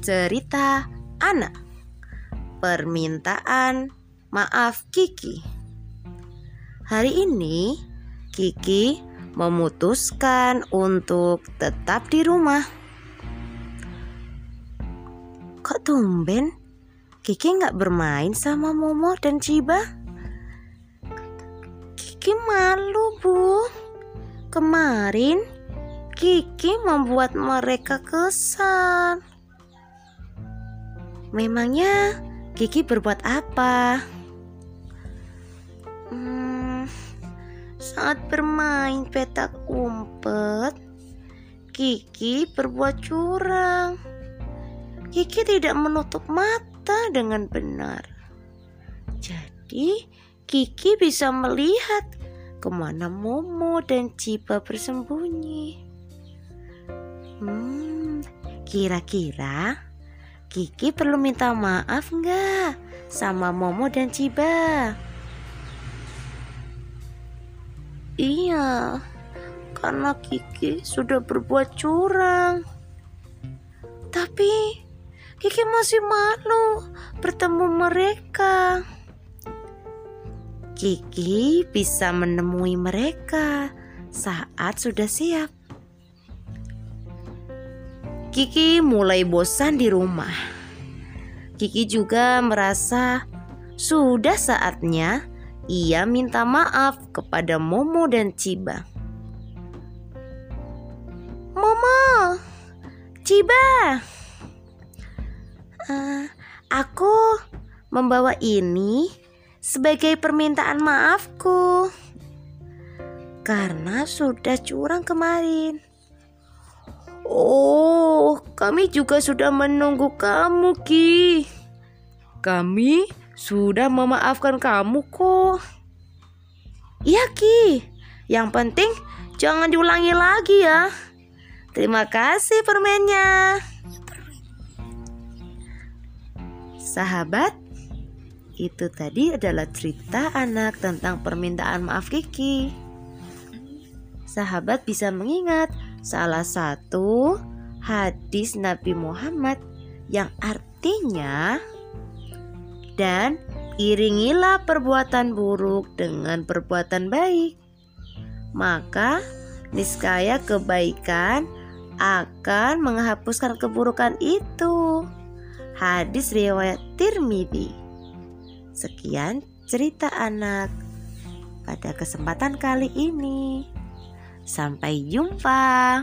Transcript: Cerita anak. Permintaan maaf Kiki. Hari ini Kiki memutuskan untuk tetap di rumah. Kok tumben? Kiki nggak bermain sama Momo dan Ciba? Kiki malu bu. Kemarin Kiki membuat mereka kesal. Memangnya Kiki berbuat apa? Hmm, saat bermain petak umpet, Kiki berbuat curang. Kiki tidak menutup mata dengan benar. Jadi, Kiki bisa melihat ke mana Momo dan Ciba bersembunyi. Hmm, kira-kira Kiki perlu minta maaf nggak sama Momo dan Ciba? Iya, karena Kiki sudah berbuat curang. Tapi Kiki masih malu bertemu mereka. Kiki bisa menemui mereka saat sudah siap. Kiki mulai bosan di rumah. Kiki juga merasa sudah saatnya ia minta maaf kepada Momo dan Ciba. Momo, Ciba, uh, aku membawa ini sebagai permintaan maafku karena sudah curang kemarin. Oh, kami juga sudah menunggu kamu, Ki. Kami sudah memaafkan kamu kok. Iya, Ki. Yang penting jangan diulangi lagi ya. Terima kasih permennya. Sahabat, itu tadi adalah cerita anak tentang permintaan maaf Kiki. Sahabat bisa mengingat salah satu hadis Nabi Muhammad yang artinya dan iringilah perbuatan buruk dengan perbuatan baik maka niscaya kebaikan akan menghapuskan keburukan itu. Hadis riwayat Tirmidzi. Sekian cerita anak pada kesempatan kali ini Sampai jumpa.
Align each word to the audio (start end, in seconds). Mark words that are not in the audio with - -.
Cerita 0.00 0.88
anak. 1.20 1.52
Permintaan 2.64 3.92
maaf 4.32 4.88
Kiki. 4.88 5.44
Hari 6.88 7.28
ini 7.28 7.76
Kiki 8.32 8.96
memutuskan 9.36 10.64
untuk 10.72 11.44
tetap 11.60 12.08
di 12.08 12.24
rumah. 12.24 12.64
Kok 15.60 15.80
tumben? 15.84 16.48
Kiki 17.20 17.60
nggak 17.60 17.76
bermain 17.76 18.32
sama 18.32 18.72
Momo 18.72 19.12
dan 19.20 19.36
Ciba? 19.36 19.84
Kiki 22.00 22.32
malu 22.48 23.20
bu. 23.20 23.68
Kemarin 24.48 25.44
Kiki 26.16 26.72
membuat 26.88 27.36
mereka 27.36 28.00
kesal. 28.00 29.29
Memangnya 31.30 32.18
Kiki 32.58 32.82
berbuat 32.82 33.22
apa? 33.22 34.02
Hmm, 36.10 36.90
saat 37.78 38.18
bermain 38.26 39.06
petak 39.06 39.54
umpet, 39.70 40.74
Kiki 41.70 42.50
berbuat 42.50 42.98
curang. 42.98 43.94
Kiki 45.14 45.46
tidak 45.46 45.74
menutup 45.78 46.26
mata 46.26 47.10
dengan 47.14 47.46
benar. 47.46 48.02
Jadi, 49.22 50.06
Kiki 50.50 50.98
bisa 50.98 51.30
melihat 51.30 52.10
ke 52.58 52.68
mana 52.68 53.06
Momo 53.06 53.78
dan 53.86 54.10
Ciba 54.18 54.58
bersembunyi. 54.58 55.78
Hmm, 57.38 58.20
kira-kira 58.66 59.89
Kiki 60.50 60.90
perlu 60.90 61.14
minta 61.14 61.54
maaf 61.54 62.10
nggak 62.10 62.74
sama 63.06 63.54
Momo 63.54 63.86
dan 63.86 64.10
Ciba? 64.10 64.98
Iya, 68.18 68.98
karena 69.78 70.10
Kiki 70.18 70.82
sudah 70.82 71.22
berbuat 71.22 71.78
curang. 71.78 72.66
Tapi 74.10 74.50
Kiki 75.38 75.62
masih 75.70 76.02
malu 76.02 76.82
bertemu 77.22 77.66
mereka. 77.70 78.82
Kiki 80.74 81.62
bisa 81.70 82.10
menemui 82.10 82.74
mereka 82.74 83.70
saat 84.10 84.82
sudah 84.82 85.06
siap. 85.06 85.59
Kiki 88.30 88.78
mulai 88.78 89.26
bosan 89.26 89.74
di 89.74 89.90
rumah. 89.90 90.30
Kiki 91.58 91.82
juga 91.82 92.38
merasa 92.38 93.26
sudah 93.74 94.38
saatnya 94.38 95.26
ia 95.66 96.06
minta 96.06 96.46
maaf 96.46 97.10
kepada 97.10 97.58
Momo 97.58 98.06
dan 98.06 98.30
Ciba. 98.38 98.86
Momo, 101.58 102.38
Ciba, 103.26 103.98
uh, 105.90 106.24
aku 106.70 107.42
membawa 107.90 108.38
ini 108.38 109.10
sebagai 109.58 110.14
permintaan 110.14 110.78
maafku 110.78 111.90
karena 113.42 114.06
sudah 114.06 114.54
curang 114.62 115.02
kemarin. 115.02 115.89
Oh, 117.24 118.40
kami 118.56 118.88
juga 118.88 119.20
sudah 119.20 119.52
menunggu 119.52 120.14
kamu, 120.16 120.76
Ki. 120.84 121.46
Kami 122.40 123.08
sudah 123.36 123.88
memaafkan 123.92 124.60
kamu 124.60 125.04
kok. 125.12 125.60
Iya, 127.04 127.24
Ki. 127.36 127.84
Yang 128.30 128.48
penting 128.54 128.90
jangan 129.40 129.72
diulangi 129.72 130.12
lagi 130.14 130.62
ya. 130.62 130.92
Terima 131.70 132.06
kasih 132.06 132.66
permennya. 132.66 133.58
Sahabat, 136.90 137.54
itu 138.60 138.92
tadi 138.92 139.32
adalah 139.32 139.64
cerita 139.72 140.28
anak 140.36 140.82
tentang 140.84 141.24
permintaan 141.24 141.88
maaf 141.88 142.12
Kiki. 142.12 142.68
Sahabat 144.28 144.84
bisa 144.84 145.08
mengingat 145.08 145.72
salah 146.00 146.44
satu 146.44 147.36
hadis 147.80 148.56
Nabi 148.56 148.92
Muhammad 148.92 149.60
yang 150.12 150.28
artinya 150.40 151.60
dan 152.96 153.40
iringilah 153.80 154.64
perbuatan 154.68 155.32
buruk 155.32 155.88
dengan 155.96 156.44
perbuatan 156.44 157.08
baik 157.08 157.60
maka 158.52 159.22
niscaya 159.70 160.42
kebaikan 160.42 161.46
akan 162.00 162.80
menghapuskan 162.80 163.60
keburukan 163.60 164.16
itu. 164.18 165.04
Hadis 165.76 166.32
riwayat 166.32 166.80
Tirmidzi. 166.96 167.72
Sekian 168.72 169.44
cerita 169.68 170.08
anak 170.08 170.72
pada 171.68 171.92
kesempatan 171.94 172.56
kali 172.56 172.88
ini 172.96 173.68
Sampai 174.50 175.06
jumpa. 175.06 176.02